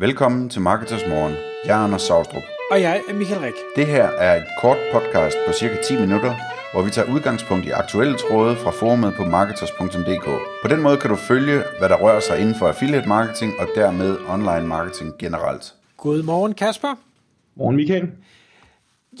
Velkommen 0.00 0.48
til 0.48 0.60
Marketers 0.60 1.06
Morgen. 1.08 1.34
Jeg 1.64 1.80
er 1.80 1.84
Anders 1.84 2.02
Saustrup. 2.02 2.42
Og 2.70 2.80
jeg 2.80 3.02
er 3.08 3.14
Michael 3.14 3.40
Rik. 3.40 3.52
Det 3.76 3.86
her 3.86 4.04
er 4.04 4.36
et 4.36 4.46
kort 4.60 4.76
podcast 4.92 5.36
på 5.46 5.52
cirka 5.52 5.76
10 5.82 6.00
minutter, 6.00 6.34
hvor 6.72 6.82
vi 6.82 6.90
tager 6.90 7.12
udgangspunkt 7.14 7.66
i 7.66 7.70
aktuelle 7.70 8.16
tråde 8.18 8.56
fra 8.56 8.70
forumet 8.70 9.14
på 9.16 9.24
marketers.dk. 9.24 10.24
På 10.62 10.68
den 10.68 10.82
måde 10.82 10.96
kan 10.96 11.10
du 11.10 11.16
følge, 11.16 11.62
hvad 11.78 11.88
der 11.88 11.96
rører 11.96 12.20
sig 12.20 12.40
inden 12.40 12.54
for 12.54 12.68
affiliate 12.68 13.08
marketing 13.08 13.52
og 13.58 13.66
dermed 13.74 14.16
online 14.28 14.66
marketing 14.66 15.12
generelt. 15.18 15.74
Godmorgen 15.96 16.54
Kasper. 16.54 16.94
Morgen 17.56 17.76
Michael. 17.76 18.08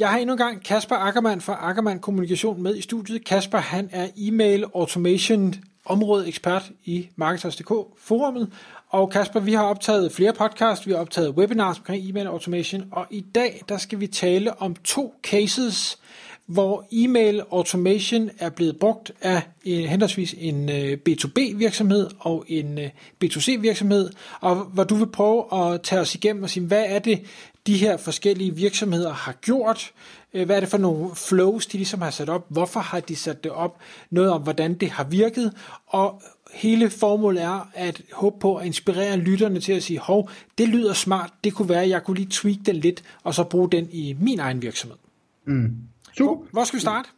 Jeg 0.00 0.08
har 0.08 0.18
endnu 0.18 0.34
en 0.34 0.38
gang 0.38 0.64
Kasper 0.64 0.96
Ackermann 0.96 1.40
fra 1.40 1.58
Ackermann 1.62 1.98
Kommunikation 1.98 2.62
med 2.62 2.76
i 2.76 2.82
studiet. 2.82 3.24
Kasper 3.24 3.58
han 3.58 3.88
er 3.92 4.08
e-mail 4.16 4.64
automation 4.74 5.54
områdeekspert 5.90 6.70
i 6.84 7.08
Marketers.dk 7.16 7.72
forumet. 7.98 8.52
Og 8.88 9.10
Kasper, 9.10 9.40
vi 9.40 9.52
har 9.52 9.64
optaget 9.64 10.12
flere 10.12 10.32
podcasts, 10.32 10.86
vi 10.86 10.92
har 10.92 10.98
optaget 10.98 11.30
webinars 11.30 11.78
omkring 11.78 12.08
e-mail 12.08 12.26
automation, 12.26 12.84
og 12.90 13.06
i 13.10 13.20
dag 13.20 13.62
der 13.68 13.78
skal 13.78 14.00
vi 14.00 14.06
tale 14.06 14.62
om 14.62 14.74
to 14.84 15.14
cases, 15.22 15.98
hvor 16.46 16.86
e-mail 16.92 17.42
automation 17.52 18.30
er 18.38 18.50
blevet 18.50 18.78
brugt 18.78 19.12
af 19.22 19.42
en, 19.64 19.88
henholdsvis 19.88 20.34
en 20.38 20.68
øh, 20.68 20.98
B2B 21.08 21.56
virksomhed 21.56 22.10
og 22.18 22.44
en 22.48 22.78
øh, 22.78 22.90
B2C 23.24 23.60
virksomhed, 23.60 24.10
og 24.40 24.56
hvor 24.56 24.84
du 24.84 24.94
vil 24.94 25.06
prøve 25.06 25.44
at 25.54 25.82
tage 25.82 26.00
os 26.00 26.14
igennem 26.14 26.42
og 26.42 26.50
sige, 26.50 26.66
hvad 26.66 26.84
er 26.86 26.98
det, 26.98 27.22
de 27.66 27.76
her 27.76 27.96
forskellige 27.96 28.56
virksomheder 28.56 29.12
har 29.12 29.32
gjort, 29.32 29.92
hvad 30.32 30.56
er 30.56 30.60
det 30.60 30.68
for 30.68 30.78
nogle 30.78 31.10
flows, 31.14 31.66
de 31.66 31.76
ligesom 31.76 32.00
har 32.00 32.10
sat 32.10 32.28
op, 32.28 32.46
hvorfor 32.48 32.80
har 32.80 33.00
de 33.00 33.16
sat 33.16 33.44
det 33.44 33.52
op, 33.52 33.78
noget 34.10 34.30
om, 34.30 34.42
hvordan 34.42 34.74
det 34.74 34.90
har 34.90 35.04
virket, 35.04 35.52
og 35.86 36.22
hele 36.54 36.90
formålet 36.90 37.42
er 37.42 37.70
at 37.74 38.02
håbe 38.12 38.36
på 38.40 38.56
at 38.56 38.66
inspirere 38.66 39.16
lytterne 39.16 39.60
til 39.60 39.72
at 39.72 39.82
sige, 39.82 39.98
hov, 39.98 40.30
det 40.58 40.68
lyder 40.68 40.92
smart, 40.92 41.30
det 41.44 41.54
kunne 41.54 41.68
være, 41.68 41.82
at 41.82 41.88
jeg 41.88 42.04
kunne 42.04 42.16
lige 42.16 42.28
tweak 42.30 42.56
den 42.66 42.76
lidt, 42.76 43.02
og 43.22 43.34
så 43.34 43.44
bruge 43.44 43.70
den 43.70 43.88
i 43.92 44.16
min 44.20 44.40
egen 44.40 44.62
virksomhed. 44.62 44.96
Mm. 45.44 45.76
Super. 46.18 46.34
Hvor, 46.34 46.46
hvor 46.52 46.64
skal 46.64 46.76
vi 46.76 46.80
starte? 46.80 47.08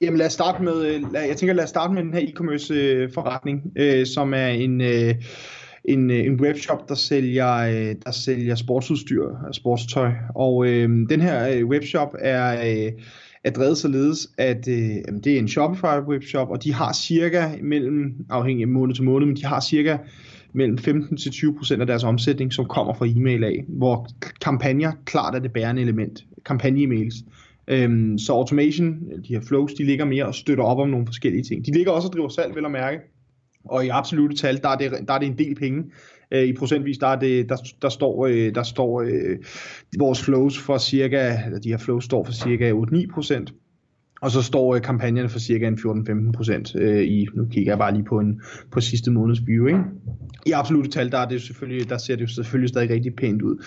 Jamen 0.00 0.18
lad 0.18 0.26
os 0.26 0.32
starte 0.32 0.62
med, 0.62 0.84
jeg 1.12 1.36
tænker 1.36 1.54
lad 1.54 1.64
os 1.64 1.70
starte 1.70 1.94
med 1.94 2.02
den 2.02 2.14
her 2.14 2.20
e-commerce 2.20 2.74
forretning, 3.14 3.72
øh, 3.76 4.06
som 4.06 4.34
er 4.34 4.46
en, 4.46 4.80
øh, 4.80 5.14
en, 5.84 6.10
øh, 6.10 6.26
en 6.26 6.40
webshop, 6.40 6.88
der 6.88 6.94
sælger, 6.94 7.54
øh, 7.54 7.94
der 8.04 8.10
sælger 8.10 8.54
sportsudstyr 8.54 9.24
og 9.24 9.54
sportstøj. 9.54 10.10
Og 10.34 10.66
øh, 10.66 10.88
den 11.08 11.20
her 11.20 11.64
webshop 11.64 12.14
er, 12.18 12.52
øh, 12.52 12.92
er 13.44 13.50
drevet 13.50 13.78
således, 13.78 14.28
at 14.38 14.68
øh, 14.68 15.18
det 15.24 15.34
er 15.34 15.38
en 15.38 15.48
Shopify 15.48 16.08
webshop, 16.08 16.50
og 16.50 16.64
de 16.64 16.74
har 16.74 16.92
cirka 16.92 17.48
mellem, 17.62 18.14
afhængig 18.30 18.62
af 18.62 18.68
måned 18.68 18.94
til 18.94 19.04
måned, 19.04 19.26
men 19.26 19.36
de 19.36 19.44
har 19.44 19.60
cirka 19.60 19.96
mellem 20.52 20.78
15-20% 20.78 21.80
af 21.80 21.86
deres 21.86 22.04
omsætning, 22.04 22.52
som 22.52 22.64
kommer 22.64 22.94
fra 22.94 23.06
e-mail 23.06 23.44
af, 23.44 23.64
hvor 23.68 24.08
kampagner 24.40 24.92
klart 25.04 25.34
er 25.34 25.38
det 25.38 25.52
bærende 25.52 25.82
element. 25.82 26.24
Kampagne-emails. 26.44 27.14
Øhm, 27.68 28.18
så 28.18 28.32
automation, 28.32 28.98
de 29.28 29.34
her 29.34 29.40
flows, 29.40 29.72
de 29.72 29.84
ligger 29.84 30.04
mere 30.04 30.26
og 30.26 30.34
støtter 30.34 30.64
op 30.64 30.78
om 30.78 30.88
nogle 30.88 31.06
forskellige 31.06 31.42
ting. 31.42 31.66
De 31.66 31.72
ligger 31.72 31.92
også 31.92 32.08
og 32.08 32.12
driver 32.12 32.28
salg, 32.28 32.54
vel 32.54 32.64
at 32.64 32.70
mærke. 32.70 32.98
Og 33.64 33.86
i 33.86 33.88
absolute 33.88 34.36
tal, 34.36 34.62
der 34.62 34.68
er 34.68 34.76
det, 34.76 34.92
der 35.08 35.14
er 35.14 35.18
det 35.18 35.26
en 35.26 35.38
del 35.38 35.54
penge. 35.54 35.84
Øh, 36.30 36.42
I 36.42 36.52
procentvis, 36.52 36.98
der, 36.98 37.06
er 37.06 37.18
det, 37.18 37.48
der, 37.48 37.56
der 37.82 37.88
står, 37.88 38.26
øh, 38.26 38.54
der 38.54 38.62
står 38.62 39.02
øh, 39.02 39.38
vores 39.98 40.22
flows 40.22 40.58
for 40.58 40.78
cirka, 40.78 41.36
de 41.64 41.68
her 41.68 41.78
flows 41.78 42.04
står 42.04 42.24
for 42.24 42.32
cirka 42.32 42.72
8-9%. 42.72 43.44
Og 44.22 44.30
så 44.30 44.42
står 44.42 44.74
øh, 44.74 44.82
kampagnerne 44.82 45.28
for 45.28 45.38
cirka 45.38 45.66
en 45.66 45.74
14-15% 45.74 46.78
øh, 46.78 47.02
i, 47.02 47.26
nu 47.34 47.46
kigger 47.46 47.72
jeg 47.72 47.78
bare 47.78 47.92
lige 47.92 48.04
på, 48.04 48.18
en, 48.18 48.40
på 48.70 48.80
sidste 48.80 49.10
måneds 49.10 49.46
view, 49.46 49.66
ikke? 49.66 49.80
I 50.46 50.52
absolute 50.52 50.90
tal, 50.90 51.12
der, 51.12 51.18
er 51.18 51.28
det 51.28 51.42
selvfølgelig, 51.42 51.88
der 51.88 51.98
ser 51.98 52.16
det 52.16 52.22
jo 52.22 52.28
selvfølgelig 52.28 52.68
stadig 52.68 52.90
rigtig 52.90 53.14
pænt 53.14 53.42
ud. 53.42 53.64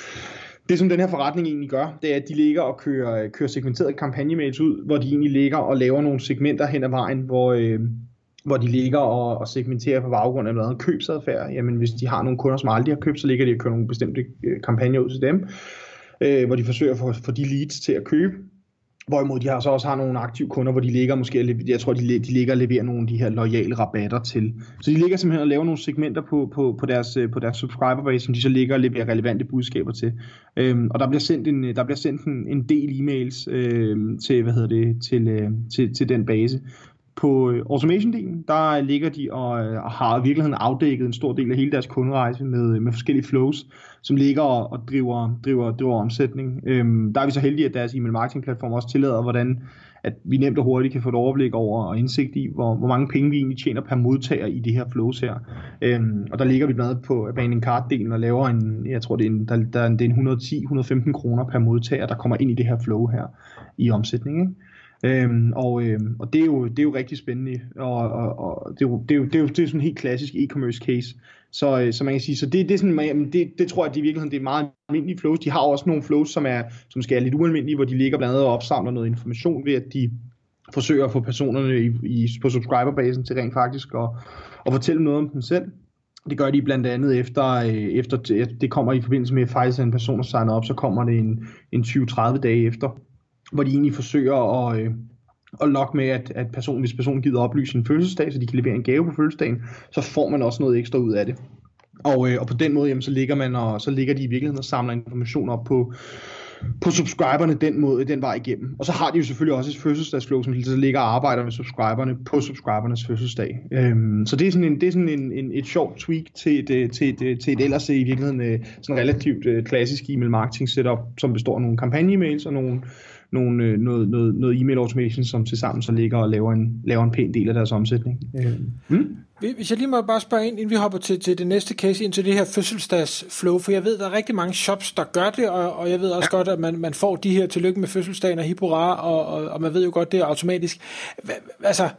Det 0.70 0.80
som 0.80 0.90
den 0.90 1.00
her 1.00 1.08
forretning 1.08 1.48
egentlig 1.48 1.70
gør, 1.70 1.98
det 2.02 2.12
er, 2.12 2.16
at 2.16 2.24
de 2.30 2.34
ligger 2.34 2.62
og 2.62 2.78
kører, 2.78 3.30
kører 3.30 3.48
segmenterede 3.48 3.94
kampagnemails 3.94 4.60
ud, 4.60 4.86
hvor 4.86 4.98
de 4.98 5.08
egentlig 5.08 5.32
ligger 5.32 5.58
og 5.58 5.78
laver 5.78 6.02
nogle 6.02 6.20
segmenter 6.20 6.68
hen 6.68 6.84
ad 6.84 6.90
vejen, 6.90 7.20
hvor, 7.20 7.54
øh, 7.54 7.80
hvor 8.46 8.58
de 8.58 8.68
ligger 8.68 9.00
og, 9.00 9.38
og 9.38 9.48
segmenterer 9.48 10.02
på 10.02 10.10
baggrund 10.10 10.48
af 10.48 10.56
noget 10.56 10.78
købsadfærd. 10.78 11.52
Jamen 11.52 11.76
hvis 11.76 11.92
de 11.92 12.08
har 12.08 12.24
nogle 12.24 12.38
kunder, 12.38 12.58
som 12.58 12.70
aldrig 12.70 12.96
har 12.96 13.00
købt, 13.00 13.20
så 13.20 13.28
ligger 13.28 13.46
de 13.46 13.52
og 13.52 13.58
kører 13.58 13.74
nogle 13.74 13.88
bestemte 13.88 14.26
øh, 14.44 14.62
kampagner 14.64 15.00
ud 15.00 15.10
til 15.10 15.22
dem, 15.22 15.48
øh, 16.22 16.48
hvor 16.48 16.56
de 16.56 16.64
forsøger 16.64 16.94
at 16.94 17.00
få, 17.00 17.14
få 17.14 17.32
de 17.32 17.46
leads 17.46 17.80
til 17.80 17.94
at 17.94 18.04
købe. 18.04 18.34
Hvorimod 19.08 19.40
de 19.40 19.48
har 19.48 19.60
så 19.60 19.70
også 19.70 19.88
har 19.88 19.96
nogle 19.96 20.20
aktive 20.20 20.50
kunder, 20.50 20.72
hvor 20.72 20.82
de 20.82 20.88
ligger 20.88 21.16
måske, 21.16 21.58
jeg 21.68 21.80
tror 21.80 21.94
de, 21.94 22.20
de 22.20 22.34
ligger 22.34 22.54
og 22.54 22.58
leverer 22.58 22.84
nogle 22.84 23.02
af 23.02 23.08
de 23.08 23.18
her 23.18 23.30
loyale 23.30 23.76
rabatter 23.76 24.20
til. 24.20 24.54
Så 24.82 24.92
de 24.92 24.96
ligger 24.96 25.18
simpelthen 25.18 25.42
og 25.42 25.48
laver 25.48 25.64
nogle 25.64 25.78
segmenter 25.78 26.22
på, 26.30 26.52
på, 26.56 26.76
på, 26.80 26.86
deres, 26.86 27.18
øh, 27.18 27.32
på 27.32 27.40
deres 27.40 27.58
subscriber 27.58 28.04
base, 28.04 28.26
som 28.26 28.34
de 28.34 28.42
så 28.42 28.50
ligger 28.50 28.76
og 28.76 28.80
leverer 28.80 29.10
relevante 29.10 29.46
budskaber 29.46 29.92
til. 29.92 30.12
Øhm, 30.58 30.88
og 30.92 31.00
der 31.00 31.08
bliver 31.08 31.20
sendt 31.20 31.48
en, 31.48 31.64
øh, 31.64 31.76
der 31.76 31.84
bliver 31.84 31.98
sendt 31.98 32.26
en, 32.26 32.48
en 32.48 32.64
del 32.64 32.90
e-mails 32.90 33.52
øhm, 33.52 34.18
til, 34.18 34.44
hvad 34.44 34.54
hedder 34.54 34.68
det, 34.68 35.02
til, 35.10 35.28
øh, 35.28 35.50
til, 35.76 35.94
til 35.94 36.10
den 36.10 36.26
base. 36.26 36.62
På 37.16 37.52
øh, 37.52 37.66
automation-delen, 37.70 38.44
der 38.48 38.82
ligger 38.82 39.10
de 39.10 39.30
og, 39.32 39.66
øh, 39.66 39.84
og 39.84 39.92
har 39.92 40.20
i 40.20 40.24
virkeligheden 40.24 40.58
afdækket 40.60 41.06
en 41.06 41.14
stor 41.14 41.34
del 41.34 41.52
af 41.52 41.58
hele 41.58 41.72
deres 41.72 41.86
kunderejse 41.86 42.44
med, 42.44 42.76
øh, 42.76 42.82
med 42.82 42.92
forskellige 42.92 43.26
flows, 43.26 43.66
som 44.02 44.16
ligger 44.16 44.42
og, 44.42 44.72
og 44.72 44.80
driver, 44.90 45.40
driver, 45.46 45.72
driver 45.72 46.02
omsætning. 46.02 46.64
Øhm, 46.66 47.14
der 47.14 47.22
er 47.22 47.26
vi 47.26 47.32
så 47.32 47.40
heldige, 47.40 47.66
at 47.66 47.74
deres 47.74 47.94
e-mail 47.94 48.12
marketing 48.12 48.44
platform 48.44 48.72
også 48.72 48.90
tillader, 48.90 49.22
hvordan 49.22 49.60
at 50.04 50.14
vi 50.24 50.38
nemt 50.38 50.58
og 50.58 50.64
hurtigt 50.64 50.92
kan 50.92 51.02
få 51.02 51.10
et 51.10 51.16
overblik 51.16 51.54
over 51.54 51.84
og 51.84 51.98
indsigt 51.98 52.36
i, 52.36 52.50
hvor, 52.54 52.76
hvor 52.76 52.88
mange 52.88 53.08
penge 53.08 53.30
vi 53.30 53.38
egentlig 53.38 53.58
tjener 53.58 53.82
per 53.82 53.96
modtager 53.96 54.46
i 54.46 54.60
det 54.60 54.74
her 54.74 54.86
flows 54.92 55.20
her. 55.20 55.36
Øhm, 55.82 56.28
og 56.32 56.40
der 56.40 56.46
ligger 56.46 56.68
vi 56.68 56.74
blandt 56.74 57.04
på 57.04 57.28
abandoned 57.28 57.64
card-delen 57.66 58.14
og 58.14 58.20
laver 58.20 58.48
en, 58.48 58.88
jeg 58.90 59.02
tror 59.02 59.16
det 59.16 59.26
er 59.26 59.30
en, 59.30 59.46
der, 59.46 59.56
der, 59.56 59.90
det 59.90 60.02
er 60.02 60.14
en 60.14 60.28
110-115 60.28 61.12
kroner 61.12 61.46
per 61.46 61.60
modtager, 61.60 62.08
der 62.08 62.16
kommer 62.16 62.38
ind 62.40 62.52
i 62.52 62.54
det 62.54 62.66
her 62.66 62.78
flow 62.84 63.08
her 63.08 63.24
i 63.78 63.90
omsætning. 63.90 64.40
Ikke? 64.40 64.52
Øhm, 65.04 65.54
og 65.56 65.84
øhm, 65.84 66.16
og 66.20 66.34
det, 66.34 66.42
er 66.42 66.46
jo, 66.46 66.68
det 66.68 66.80
er 66.80 66.84
jo 66.84 66.96
rigtig 66.96 67.18
spændende, 67.18 67.60
og, 67.76 67.96
og, 67.96 68.40
og 68.40 68.74
det, 68.80 68.86
er 68.86 68.90
jo, 68.90 69.04
det, 69.10 69.16
er 69.16 69.20
jo, 69.20 69.26
det, 69.26 69.36
er 69.36 69.40
jo, 69.40 69.48
det 69.48 69.60
er 69.60 69.68
sådan 69.68 69.80
en 69.80 69.84
helt 69.84 69.98
klassisk 69.98 70.34
e-commerce 70.34 70.86
case. 70.86 71.16
Så, 71.52 71.82
øh, 71.82 71.94
så 71.94 72.04
man 72.04 72.14
kan 72.14 72.22
sige, 72.22 72.38
så 72.38 72.46
det, 72.46 72.70
det, 72.70 72.74
er 72.74 72.78
sådan, 72.78 73.32
det, 73.32 73.54
det 73.58 73.68
tror 73.68 73.84
jeg, 73.84 73.90
at 73.90 73.96
det 73.96 74.00
i 74.00 74.04
virkeligheden 74.04 74.32
det 74.32 74.38
er 74.38 74.44
meget 74.44 74.70
almindelige 74.90 75.18
flows. 75.18 75.40
De 75.40 75.52
har 75.52 75.60
også 75.60 75.84
nogle 75.88 76.04
flows, 76.04 76.30
som, 76.30 76.46
er, 76.46 76.64
som 76.90 77.02
skal 77.02 77.16
være 77.16 77.24
lidt 77.24 77.36
ualmindelige, 77.36 77.76
hvor 77.76 77.86
de 77.86 77.98
ligger 77.98 78.18
blandt 78.18 78.34
andet 78.34 78.46
og 78.46 78.54
opsamler 78.54 78.92
noget 78.92 79.08
information 79.08 79.66
ved, 79.66 79.74
at 79.74 79.84
de 79.94 80.12
forsøger 80.74 81.06
at 81.06 81.12
få 81.12 81.20
personerne 81.20 81.78
i, 81.78 81.92
i, 82.04 82.28
på 82.42 82.50
subscriberbasen 82.50 83.26
til 83.26 83.36
rent 83.36 83.54
faktisk 83.54 83.94
at, 83.94 84.10
at 84.66 84.74
fortælle 84.74 85.04
noget 85.04 85.20
om 85.20 85.30
dem 85.30 85.42
selv. 85.42 85.66
Det 86.30 86.38
gør 86.38 86.52
de 86.52 86.62
blandt 86.62 86.88
andet 86.88 87.20
efter, 87.20 87.46
øh, 87.46 87.74
efter 87.74 88.18
det 88.62 88.72
kommer 88.72 88.94
i 88.94 89.02
forbindelse 89.02 89.34
med, 89.34 89.44
at 89.44 89.50
faktisk 89.50 89.80
en 89.80 89.92
person 89.92 90.20
er 90.20 90.24
signet 90.24 90.54
op, 90.54 90.66
så 90.66 90.74
kommer 90.74 91.04
det 91.04 91.20
en, 91.20 91.48
en 91.72 91.82
20-30 91.82 92.38
dage 92.38 92.66
efter, 92.66 93.00
hvor 93.54 93.64
de 93.64 93.72
egentlig 93.72 93.94
forsøger 93.94 94.68
at, 94.68 94.80
øh, 94.80 94.92
at 95.62 95.70
lokke 95.70 95.98
med, 95.98 96.08
at, 96.08 96.32
at 96.36 96.48
person, 96.54 96.80
hvis 96.80 96.94
personen 96.94 97.22
gider 97.22 97.40
oplyse 97.40 97.72
sin 97.72 97.86
fødselsdag, 97.86 98.34
så 98.34 98.40
de 98.40 98.48
kan 98.48 98.60
levere 98.60 98.76
en 98.76 98.84
gave 98.84 99.06
på 99.06 99.12
fødselsdagen, 99.16 99.62
så 99.92 100.02
får 100.02 100.30
man 100.30 100.42
også 100.42 100.64
noget 100.64 100.80
ekstra 100.80 100.98
ud 100.98 101.14
af 101.14 101.26
det. 101.26 101.36
Og, 102.04 102.32
øh, 102.32 102.38
og 102.40 102.48
på 102.48 102.54
den 102.54 102.74
måde, 102.74 102.88
jamen, 102.88 103.02
så 103.02 103.12
ligger 103.12 103.36
man 103.36 103.56
og 103.56 103.82
så 103.82 103.92
ligger 103.92 104.14
de 104.14 104.24
i 104.24 104.28
virkeligheden 104.28 104.58
og 104.58 104.66
samler 104.66 104.94
information 104.94 105.50
op 105.50 105.64
på, 105.64 105.94
på 106.82 106.92
subscriberne 106.92 107.54
den 107.54 107.82
måde, 107.82 108.06
den 108.06 108.22
vej 108.22 108.34
igennem. 108.34 108.76
Og 108.80 108.86
så 108.86 108.92
har 108.92 109.12
de 109.12 109.18
jo 109.18 109.24
selvfølgelig 109.24 109.58
også 109.58 109.72
et 109.72 109.78
fødselsdagsflow, 109.78 110.44
som 110.44 110.64
så 110.64 110.76
ligger 110.76 111.00
og 111.00 111.16
arbejder 111.16 111.44
med 111.44 111.52
subscriberne 111.52 112.16
på 112.26 112.42
subscribernes 112.42 113.06
fødselsdag. 113.08 113.60
Øhm, 113.72 114.26
så 114.26 114.36
det 114.36 114.48
er 114.48 114.52
sådan, 114.52 114.68
en, 114.68 114.82
det 114.82 114.88
er 114.88 114.92
sådan 114.92 115.10
en, 115.10 115.32
en, 115.32 115.52
et 115.54 115.66
sjovt 115.66 115.98
tweak 115.98 116.24
til 116.36 116.60
et, 116.60 116.70
øh, 116.70 116.90
til 116.90 117.10
et, 117.10 117.22
øh, 117.22 117.40
til 117.40 117.54
et 117.54 117.62
ellers 117.62 117.90
øh, 117.90 117.96
i 117.96 118.04
virkeligheden 118.04 118.66
sådan 118.82 119.02
relativt 119.02 119.66
klassisk 119.66 120.04
e-mail 120.10 120.30
marketing 120.30 120.70
setup, 120.70 121.00
som 121.18 121.34
består 121.34 121.56
af 121.56 121.62
nogle 121.62 121.78
kampagne-mails 121.78 122.46
og 122.46 122.54
nogle, 122.54 122.82
nogle, 123.34 123.64
øh, 123.64 123.80
noget, 123.80 124.10
noget, 124.10 124.36
noget 124.36 124.62
e-mail 124.62 124.78
automation, 124.78 125.26
som 125.26 125.46
til 125.46 125.58
sammen 125.58 125.82
så 125.82 125.92
ligger 125.92 126.18
og 126.18 126.30
laver 126.30 126.54
en, 126.54 126.82
laver 126.84 127.04
en 127.04 127.12
pæn 127.12 127.34
del 127.34 127.48
af 127.48 127.54
deres 127.54 127.72
omsætning. 127.72 128.20
Mm. 128.88 129.18
Hvis 129.40 129.70
jeg 129.70 129.78
lige 129.78 129.88
må 129.88 130.02
bare 130.02 130.22
spørge 130.22 130.48
ind, 130.48 130.60
inden 130.60 130.70
vi 130.70 130.76
hopper 130.76 130.98
til, 130.98 131.20
til 131.20 131.38
det 131.38 131.48
næste 131.48 131.74
case, 131.74 132.04
ind 132.04 132.14
til 132.14 132.26
det 132.26 132.34
her 132.34 132.46
fødselsdagsflow, 132.46 133.60
for 133.60 133.72
jeg 133.72 133.84
ved, 133.84 133.98
der 133.98 134.06
er 134.06 134.12
rigtig 134.12 134.36
mange 134.36 134.54
shops, 134.54 134.92
der 134.92 135.04
gør 135.04 135.30
det, 135.30 135.50
og, 135.50 135.74
og 135.74 135.90
jeg 135.90 136.00
ved 136.00 136.10
også 136.10 136.30
ja. 136.32 136.38
godt, 136.38 136.48
at 136.48 136.60
man, 136.60 136.78
man 136.78 136.94
får 136.94 137.16
de 137.16 137.36
her 137.36 137.48
tillykke 137.48 137.80
med 137.80 137.88
fødselsdagen 137.88 138.40
og 138.40 138.46
hippora, 138.46 138.96
og, 138.96 139.26
og, 139.26 139.50
og 139.50 139.62
man 139.62 139.74
ved 139.74 139.84
jo 139.84 139.92
godt, 139.94 140.12
det 140.12 140.20
er 140.20 140.26
automatisk. 140.26 140.80
Altså, 141.64 141.90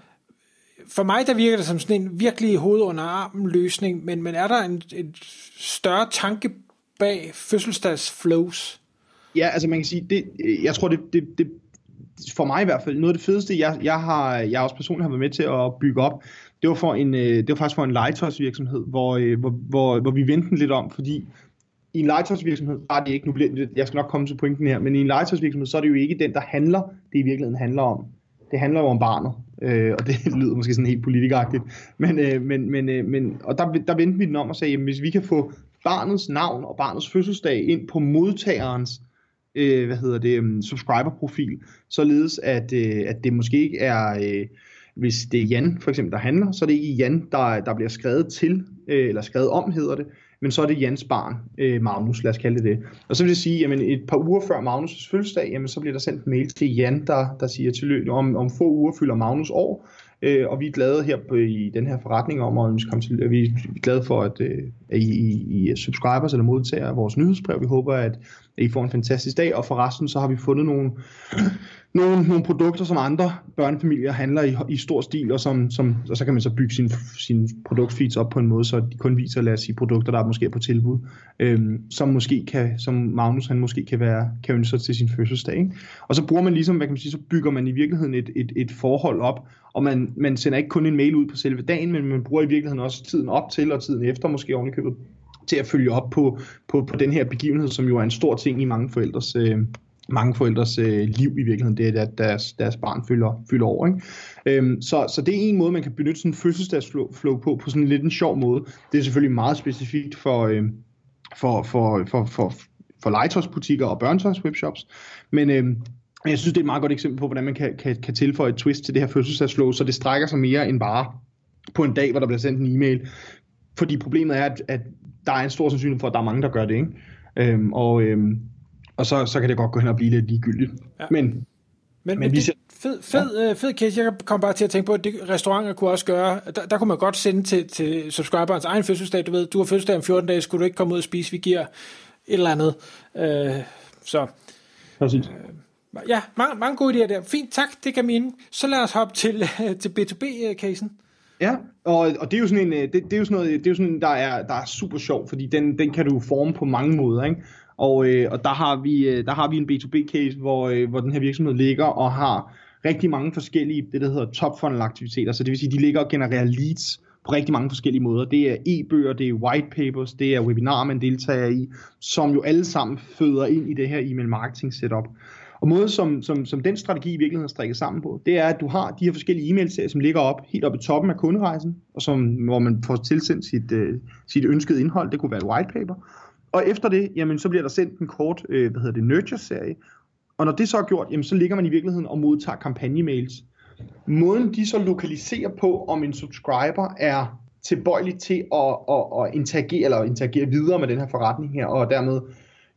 for 0.88 1.03
mig 1.03 1.26
der 1.26 1.35
virker 1.35 1.56
det 1.56 1.67
som 1.67 1.79
sådan 1.79 2.03
en 2.03 2.20
virkelig 2.20 2.56
hoved 2.56 2.81
under 2.81 3.05
armen 3.05 3.49
løsning, 3.49 4.05
men, 4.05 4.23
men 4.23 4.35
er 4.35 4.49
der 4.49 4.62
en, 4.62 4.82
en 4.93 5.14
større 5.58 6.06
tanke 6.11 6.50
bag 6.99 7.31
fødselsdagsflows? 7.35 8.81
Ja, 9.36 9.48
altså 9.48 9.69
man 9.69 9.78
kan 9.78 9.84
sige, 9.84 10.06
det, 10.10 10.25
øh, 10.44 10.64
jeg 10.64 10.75
tror 10.75 10.88
det, 10.88 11.00
det, 11.12 11.38
det, 11.38 11.50
for 12.36 12.44
mig 12.44 12.62
i 12.62 12.64
hvert 12.64 12.82
fald, 12.82 12.98
noget 12.98 13.14
af 13.14 13.19
det 13.19 13.26
fedeste, 13.26 13.58
jeg, 13.58 13.78
jeg, 13.82 14.00
har, 14.00 14.36
jeg 14.36 14.62
også 14.62 14.76
personligt 14.76 15.02
har 15.02 15.08
været 15.08 15.20
med 15.20 15.31
til 15.31 15.42
at 15.42 15.75
bygge 15.81 16.00
op, 16.00 16.22
det 16.62 16.69
var, 16.69 16.75
for 16.75 16.94
en, 16.94 17.14
øh, 17.14 17.20
det 17.20 17.48
var 17.48 17.54
faktisk 17.54 17.76
for 17.76 17.84
en 17.84 17.92
legetøjsvirksomhed, 17.92 18.84
hvor, 18.86 19.16
øh, 19.16 19.40
hvor, 19.40 19.50
hvor, 19.50 20.00
hvor 20.00 20.10
vi 20.10 20.26
vendte 20.26 20.48
den 20.48 20.58
lidt 20.58 20.72
om, 20.72 20.90
fordi 20.90 21.26
i 21.94 22.00
en 22.00 22.06
legetøjsvirksomhed, 22.06 22.75
ah, 22.75 22.81
der 22.88 23.00
er 23.00 23.04
det 23.04 23.12
ikke, 23.12 23.26
nu 23.26 23.32
bliver, 23.32 23.66
jeg 23.76 23.86
skal 23.86 23.98
nok 23.98 24.10
komme 24.10 24.26
til 24.26 24.36
pointen 24.36 24.66
her, 24.66 24.78
men 24.78 24.96
i 24.96 25.00
en 25.00 25.06
legetøjsvirksomhed, 25.06 25.66
så 25.66 25.76
er 25.76 25.81
det 25.81 25.88
jo 25.88 25.94
ikke 25.94 26.16
den, 26.19 26.32
der 26.32 26.40
handler, 26.40 26.82
det 27.12 27.19
i 27.19 27.22
virkeligheden 27.22 27.56
handler 27.56 27.82
om. 27.82 28.04
Det 28.50 28.60
handler 28.60 28.81
jo 28.81 28.86
om 28.86 28.98
barnet, 28.98 29.32
øh, 29.62 29.92
og 29.98 30.06
det 30.06 30.16
lyder 30.40 30.56
måske 30.56 30.75
sådan 30.75 30.86
helt 30.86 31.02
politikagtigt, 31.02 31.62
men, 31.98 32.19
øh, 32.19 32.42
men, 32.42 32.70
men, 32.70 32.88
øh, 32.88 33.04
men 33.04 33.36
og 33.44 33.58
der, 33.58 33.72
der 33.72 33.96
vendte 33.96 34.19
vi 34.19 34.25
den 34.25 34.36
om 34.36 34.48
og 34.48 34.56
sagde, 34.56 34.70
jamen, 34.70 34.84
hvis 34.84 35.02
vi 35.02 35.10
kan 35.10 35.22
få 35.22 35.52
barnets 35.84 36.28
navn 36.28 36.64
og 36.64 36.75
barnets 36.78 37.10
fødselsdag 37.10 37.69
ind 37.69 37.88
på 37.88 37.98
modtagerens 37.98 39.00
øh, 39.02 39.13
Øh, 39.55 39.87
hvad 39.87 39.97
hedder 39.97 40.19
det, 40.19 40.39
um, 40.39 40.62
subscriber-profil, 40.62 41.61
således 41.89 42.41
at, 42.43 42.73
øh, 42.73 43.05
at 43.06 43.25
det 43.25 43.33
måske 43.33 43.62
ikke 43.62 43.79
er, 43.79 44.19
øh, 44.23 44.47
hvis 44.95 45.15
det 45.33 45.41
er 45.41 45.45
Jan 45.45 45.79
for 45.81 45.91
eksempel, 45.91 46.12
der 46.12 46.19
handler, 46.19 46.53
så 46.53 46.65
er 46.65 46.67
det 46.67 46.75
ikke 46.75 46.93
Jan, 46.93 47.29
der, 47.33 47.61
der 47.61 47.75
bliver 47.75 47.89
skrevet 47.89 48.29
til, 48.33 48.65
øh, 48.89 49.09
eller 49.09 49.23
skrevet 49.23 49.49
om 49.49 49.73
hedder 49.73 49.95
det, 49.95 50.06
men 50.45 50.51
så 50.51 50.62
er 50.62 50.67
det 50.67 50.81
Jans 50.81 51.05
barn, 51.05 51.35
øh, 51.59 51.83
Magnus, 51.83 52.23
lad 52.23 52.31
os 52.31 52.39
kalde 52.39 52.56
det 52.56 52.65
det. 52.65 52.79
Og 53.09 53.17
så 53.17 53.23
vil 53.23 53.29
det 53.29 53.37
sige, 53.37 53.59
jamen 53.59 53.81
et 53.81 54.03
par 54.09 54.17
uger 54.17 54.41
før 54.49 54.61
Magnus' 54.61 55.11
fødselsdag, 55.11 55.51
jamen 55.53 55.69
så 55.69 55.81
bliver 55.81 55.93
der 55.93 55.99
sendt 55.99 56.25
en 56.25 56.31
mail 56.31 56.49
til 56.49 56.75
Jan, 56.75 57.06
der, 57.06 57.37
der 57.41 57.47
siger 57.47 57.73
tillykke, 57.73 58.12
om, 58.12 58.37
om 58.37 58.51
få 58.59 58.71
uger 58.71 58.93
fylder 58.99 59.15
Magnus 59.15 59.51
år, 59.51 59.89
øh, 60.23 60.49
og 60.49 60.61
vi 60.61 60.67
er 60.67 60.73
glade 60.73 61.05
her 61.05 61.17
på, 61.29 61.35
i 61.35 61.71
den 61.75 61.87
her 61.87 61.99
forretning 62.03 62.43
om, 62.43 62.59
at 62.59 62.75
vi, 62.75 63.01
til, 63.01 63.23
at 63.23 63.31
vi 63.31 63.45
er 63.45 63.81
glade 63.83 64.03
for, 64.03 64.23
at, 64.23 64.41
øh, 64.41 64.62
at 64.89 64.99
I, 64.99 65.11
I, 65.11 65.71
I 65.71 65.77
subscribers 65.77 66.33
eller 66.33 66.45
modtager 66.45 66.93
vores 66.93 67.17
nyhedsbrev. 67.17 67.61
Vi 67.61 67.67
håber, 67.67 67.95
at, 67.95 68.19
at 68.59 68.65
I 68.65 68.69
får 68.69 68.85
en 68.85 68.91
fantastisk 68.91 69.37
dag, 69.37 69.56
og 69.56 69.65
forresten 69.65 70.09
så 70.09 70.21
har 70.21 70.29
vi 70.29 70.37
fundet 70.37 70.67
nogle, 70.67 70.91
nogle, 71.95 72.29
nogle 72.29 72.45
produkter, 72.45 72.85
som 72.85 72.97
andre 73.01 73.33
børnefamilier 73.56 74.12
handler 74.12 74.43
i, 74.43 74.56
i 74.69 74.77
stor 74.77 75.01
stil, 75.01 75.33
og, 75.33 75.41
som, 75.41 75.71
som, 75.71 75.97
og 76.11 76.17
så 76.17 76.25
kan 76.25 76.35
man 76.35 76.41
så 76.41 76.51
bygge 76.51 76.75
sin, 76.75 76.91
sin 77.19 77.49
produktfeeds 77.65 78.17
op 78.17 78.31
på 78.31 78.39
en 78.39 78.47
måde, 78.47 78.65
så 78.65 78.81
de 78.81 78.97
kun 78.99 79.17
viser, 79.17 79.43
lad 79.43 79.53
os 79.53 79.61
sige, 79.61 79.75
produkter, 79.75 80.12
der 80.12 80.19
er 80.19 80.27
måske 80.27 80.51
på 80.51 80.59
tilbud, 80.59 80.99
øhm, 81.41 81.91
som 81.91 82.09
måske 82.09 82.45
kan, 82.49 82.79
som 82.79 82.95
Magnus 82.95 83.47
han 83.47 83.59
måske 83.59 83.85
kan 83.85 84.01
være, 84.01 84.31
kan 84.43 84.55
ønske 84.55 84.71
sig 84.71 84.81
til 84.81 84.95
sin 84.95 85.09
fødselsdag. 85.09 85.56
Ikke? 85.56 85.73
Og 86.09 86.15
så 86.15 86.27
bruger 86.27 86.43
man 86.43 86.55
ligesom, 86.55 86.77
hvad 86.77 86.87
kan 86.87 86.93
man 86.93 86.99
sige, 86.99 87.12
så 87.12 87.19
bygger 87.31 87.51
man 87.51 87.67
i 87.67 87.73
virkeligheden 87.73 88.15
et, 88.15 88.31
et, 88.37 88.53
et 88.56 88.73
forhold 88.73 89.21
op, 89.21 89.49
og 89.73 89.83
man, 89.83 90.12
man 90.17 90.37
sender 90.37 90.59
ikke 90.59 90.69
kun 90.69 90.87
en 90.87 90.97
mail 90.97 91.15
ud 91.15 91.27
på 91.27 91.37
selve 91.37 91.62
dagen, 91.62 91.93
men 91.93 92.05
man 92.05 92.25
bruger 92.25 92.43
i 92.43 92.47
virkeligheden 92.47 92.81
også 92.81 93.05
tiden 93.05 93.29
op 93.29 93.51
til, 93.51 93.73
og 93.73 93.83
tiden 93.83 94.05
efter 94.05 94.29
måske 94.29 94.56
ovenikøbet, 94.56 94.95
til 95.46 95.56
at 95.56 95.67
følge 95.67 95.91
op 95.91 96.11
på, 96.11 96.38
på, 96.69 96.85
på 96.85 96.96
den 96.96 97.12
her 97.12 97.25
begivenhed, 97.25 97.69
som 97.69 97.88
jo 97.88 97.99
er 97.99 98.02
en 98.02 98.11
stor 98.11 98.37
ting 98.37 98.62
i 98.62 98.64
mange 98.64 98.88
forældres 98.88 99.37
øh, 99.37 99.58
mange 100.08 100.35
forældres 100.35 100.79
øh, 100.79 101.08
liv 101.08 101.38
i 101.38 101.43
virkeligheden, 101.43 101.76
det 101.76 101.99
er, 101.99 102.02
at 102.02 102.19
deres, 102.19 102.52
deres 102.52 102.76
barn 102.76 103.05
fylder, 103.08 103.44
fylder 103.50 103.67
over. 103.67 103.87
Ikke? 103.87 104.00
Øhm, 104.46 104.82
så, 104.82 105.06
så 105.14 105.23
det 105.23 105.35
er 105.35 105.49
en 105.49 105.56
måde, 105.56 105.73
man 105.73 105.82
kan 105.82 105.93
benytte 105.93 106.20
sådan 106.20 106.31
en 106.31 106.35
fødselsdagsflow 106.35 107.38
på, 107.38 107.61
på 107.62 107.70
sådan 107.70 107.88
lidt 107.88 108.02
en 108.02 108.11
sjov 108.11 108.38
måde. 108.38 108.64
Det 108.93 108.99
er 108.99 109.02
selvfølgelig 109.02 109.35
meget 109.35 109.56
specifikt 109.56 110.14
for, 110.14 110.46
øh, 110.46 110.62
for, 111.37 111.62
for, 111.62 112.05
for, 112.06 112.25
for, 112.25 112.55
for 113.02 113.11
legetøjsbutikker 113.11 113.87
og 113.87 113.99
børnetøjswebshops, 113.99 114.87
men 115.31 115.50
øh, 115.50 115.64
jeg 116.26 116.38
synes, 116.38 116.52
det 116.52 116.61
er 116.61 116.62
et 116.62 116.67
meget 116.67 116.81
godt 116.81 116.93
eksempel 116.93 117.19
på, 117.19 117.26
hvordan 117.26 117.44
man 117.44 117.55
kan, 117.55 117.76
kan, 117.76 117.96
kan 117.96 118.14
tilføje 118.14 118.50
et 118.50 118.56
twist 118.56 118.85
til 118.85 118.94
det 118.94 119.02
her 119.02 119.08
fødselsdagsflow, 119.08 119.73
så 119.73 119.85
det 119.85 119.94
strækker 119.94 120.26
sig 120.26 120.38
mere 120.38 120.69
end 120.69 120.81
bare 120.81 121.12
på 121.75 121.85
en 121.85 121.94
dag, 121.94 122.11
hvor 122.11 122.20
der 122.20 122.26
bliver 122.26 122.38
sendt 122.38 122.61
en 122.61 122.76
e-mail. 122.76 123.08
Fordi 123.79 123.96
problemet 123.96 124.38
er, 124.38 124.44
at, 124.44 124.62
at 124.69 124.81
der 125.26 125.32
er 125.32 125.44
en 125.44 125.50
stor 125.50 125.69
sandsynlighed 125.69 126.00
for, 126.00 126.06
at 126.06 126.12
der 126.12 126.21
er 126.21 126.25
mange, 126.25 126.43
der 126.43 126.49
gør 126.49 126.65
det. 126.65 126.75
Ikke? 126.75 126.88
Øhm, 127.37 127.73
og, 127.73 128.03
øhm, 128.03 128.41
og 128.97 129.06
så, 129.06 129.26
så 129.26 129.41
kan 129.41 129.49
det 129.49 129.56
godt 129.56 129.73
gå 129.73 129.81
hen 129.81 129.88
og 129.88 129.97
blive 129.97 130.11
lidt 130.11 130.26
ligegyldigt. 130.26 130.71
Ja. 131.00 131.05
Men, 131.11 131.25
men, 131.25 131.44
men, 132.05 132.19
men 132.19 132.31
det, 132.31 132.50
fed, 132.71 133.03
fed, 133.03 133.37
ja. 133.37 133.50
Øh, 133.50 133.56
fed 133.56 133.75
case. 133.75 134.00
Jeg 134.00 134.12
kom 134.25 134.41
bare 134.41 134.53
til 134.53 134.65
at 134.65 134.71
tænke 134.71 134.87
på, 134.87 134.93
at 134.93 135.05
det, 135.05 135.15
restauranter 135.29 135.73
kunne 135.73 135.91
også 135.91 136.05
gøre, 136.05 136.41
der, 136.56 136.67
der 136.67 136.79
kunne 136.79 136.88
man 136.88 136.99
godt 136.99 137.17
sende 137.17 137.43
til, 137.43 137.69
til 137.69 138.12
subscriberens 138.12 138.65
egen 138.65 138.85
fødselsdag. 138.85 139.26
Du 139.26 139.31
ved, 139.31 139.47
du 139.47 139.59
har 139.59 139.65
fødselsdag 139.65 139.97
om 139.97 140.03
14 140.03 140.29
dage, 140.29 140.41
skulle 140.41 140.61
du 140.61 140.65
ikke 140.65 140.76
komme 140.76 140.93
ud 140.93 140.99
og 140.99 141.05
spise, 141.05 141.31
vi 141.31 141.38
giver 141.38 141.61
et 141.61 141.69
eller 142.27 142.50
andet. 142.50 142.75
Øh, 143.17 143.62
så. 144.05 144.27
Præcis. 144.99 145.27
Øh, 145.27 146.09
ja, 146.09 146.20
mange, 146.37 146.59
mange 146.59 146.77
gode 146.77 147.05
idéer 147.05 147.06
der. 147.06 147.23
Fint, 147.23 147.53
tak, 147.53 147.69
det 147.85 147.94
kan 147.94 148.06
mine. 148.06 148.32
Så 148.50 148.67
lad 148.67 148.79
os 148.79 148.93
hoppe 148.93 149.15
til, 149.15 149.49
til 149.81 149.88
B2B-casen. 149.88 151.04
Ja, 151.44 151.56
og, 151.85 151.99
og 152.20 152.31
det 152.31 152.35
er 152.37 152.41
jo 152.41 152.46
sådan 152.46 152.67
en, 152.67 152.73
øh, 152.73 152.82
det, 152.82 152.93
det 152.93 153.12
er 153.12 153.19
jo 153.19 153.25
sådan 153.25 153.37
noget, 153.37 153.58
det 153.58 153.67
er 153.67 153.70
jo 153.70 153.75
sådan, 153.75 154.00
der 154.00 154.08
er, 154.08 154.46
der 154.46 154.55
er 154.55 154.64
super 154.67 154.99
sjov, 154.99 155.29
fordi 155.29 155.46
den, 155.46 155.79
den 155.79 155.91
kan 155.93 156.06
du 156.06 156.20
forme 156.20 156.52
på 156.52 156.64
mange 156.64 156.96
måder, 156.96 157.25
ikke? 157.25 157.43
Og, 157.76 158.06
øh, 158.08 158.29
og 158.31 158.44
der, 158.44 158.55
har 158.55 158.82
vi, 158.82 159.08
øh, 159.08 159.25
der 159.25 159.35
har 159.35 159.50
vi 159.50 159.56
en 159.56 159.70
B2B-case, 159.70 160.38
hvor, 160.38 160.69
øh, 160.69 160.91
hvor 160.91 161.00
den 161.00 161.12
her 161.12 161.20
virksomhed 161.20 161.55
ligger 161.55 161.85
og 161.85 162.12
har 162.12 162.55
rigtig 162.85 163.11
mange 163.11 163.32
forskellige, 163.32 163.87
det 163.93 164.00
der 164.00 164.08
hedder 164.08 164.31
top 164.31 164.61
funnel 164.61 164.81
aktiviteter. 164.81 165.32
Så 165.32 165.44
det 165.44 165.50
vil 165.50 165.58
sige, 165.58 165.70
de 165.70 165.81
ligger 165.81 166.00
og 166.00 166.08
genererer 166.08 166.44
leads 166.44 167.00
på 167.25 167.32
rigtig 167.32 167.52
mange 167.52 167.70
forskellige 167.70 168.02
måder. 168.02 168.25
Det 168.25 168.50
er 168.50 168.56
e-bøger, 168.67 169.12
det 169.12 169.29
er 169.29 169.32
white 169.32 169.67
papers, 169.76 170.12
det 170.12 170.35
er 170.35 170.41
webinarer, 170.41 170.85
man 170.85 171.00
deltager 171.00 171.49
i, 171.49 171.69
som 172.00 172.32
jo 172.32 172.43
alle 172.43 172.64
sammen 172.64 172.99
føder 172.99 173.46
ind 173.46 173.70
i 173.70 173.75
det 173.75 173.88
her 173.88 173.99
e-mail 173.99 174.29
marketing 174.29 174.75
setup. 174.75 175.05
Og 175.64 175.69
måden, 175.69 175.88
som, 175.88 176.22
som, 176.22 176.46
som 176.46 176.61
den 176.61 176.76
strategi 176.76 177.08
i 177.08 177.16
virkeligheden 177.16 177.44
er 177.44 177.49
strikket 177.49 177.76
sammen 177.76 178.02
på, 178.02 178.20
det 178.26 178.38
er, 178.38 178.46
at 178.46 178.61
du 178.61 178.69
har 178.69 178.90
de 178.90 179.05
her 179.05 179.12
forskellige 179.12 179.50
e-mail-serier, 179.50 179.88
som 179.88 180.00
ligger 180.00 180.20
op 180.20 180.40
helt 180.46 180.64
oppe 180.64 180.78
i 180.78 180.82
toppen 180.82 181.11
af 181.11 181.16
kunderejsen, 181.16 181.76
og 181.94 182.02
som, 182.02 182.25
hvor 182.25 182.58
man 182.58 182.82
får 182.87 182.96
tilsendt 182.96 183.44
sit, 183.44 183.72
øh, 183.72 184.00
sit 184.26 184.44
ønskede 184.44 184.81
indhold. 184.81 185.11
Det 185.11 185.20
kunne 185.20 185.31
være 185.31 185.38
et 185.38 185.44
white 185.44 185.69
paper. 185.72 185.94
Og 186.52 186.62
efter 186.66 186.88
det, 186.88 187.12
jamen, 187.16 187.38
så 187.38 187.49
bliver 187.49 187.62
der 187.62 187.69
sendt 187.69 187.99
en 188.00 188.06
kort, 188.06 188.46
øh, 188.49 188.70
hvad 188.70 188.81
hedder 188.81 188.94
det, 188.94 189.05
nurture-serie. 189.05 189.75
Og 190.38 190.46
når 190.46 190.52
det 190.52 190.69
så 190.69 190.78
er 190.78 190.82
gjort, 190.82 191.06
jamen, 191.11 191.25
så 191.25 191.34
ligger 191.34 191.56
man 191.56 191.67
i 191.67 191.70
virkeligheden 191.70 192.06
og 192.06 192.19
modtager 192.19 192.56
kampagnemails. 192.56 193.32
Måden 194.06 194.55
de 194.55 194.67
så 194.67 194.78
lokaliserer 194.78 195.50
på, 195.60 195.84
om 195.84 196.05
en 196.05 196.12
subscriber 196.12 196.94
er 196.99 197.40
tilbøjelig 197.62 198.19
til 198.19 198.44
at, 198.55 198.76
at, 198.88 199.05
at 199.20 199.34
interagere, 199.34 199.84
eller 199.84 200.02
interagere 200.02 200.46
videre 200.46 200.78
med 200.78 200.88
den 200.88 200.99
her 200.99 201.06
forretning 201.06 201.52
her, 201.52 201.67
og 201.67 201.90
dermed 201.90 202.20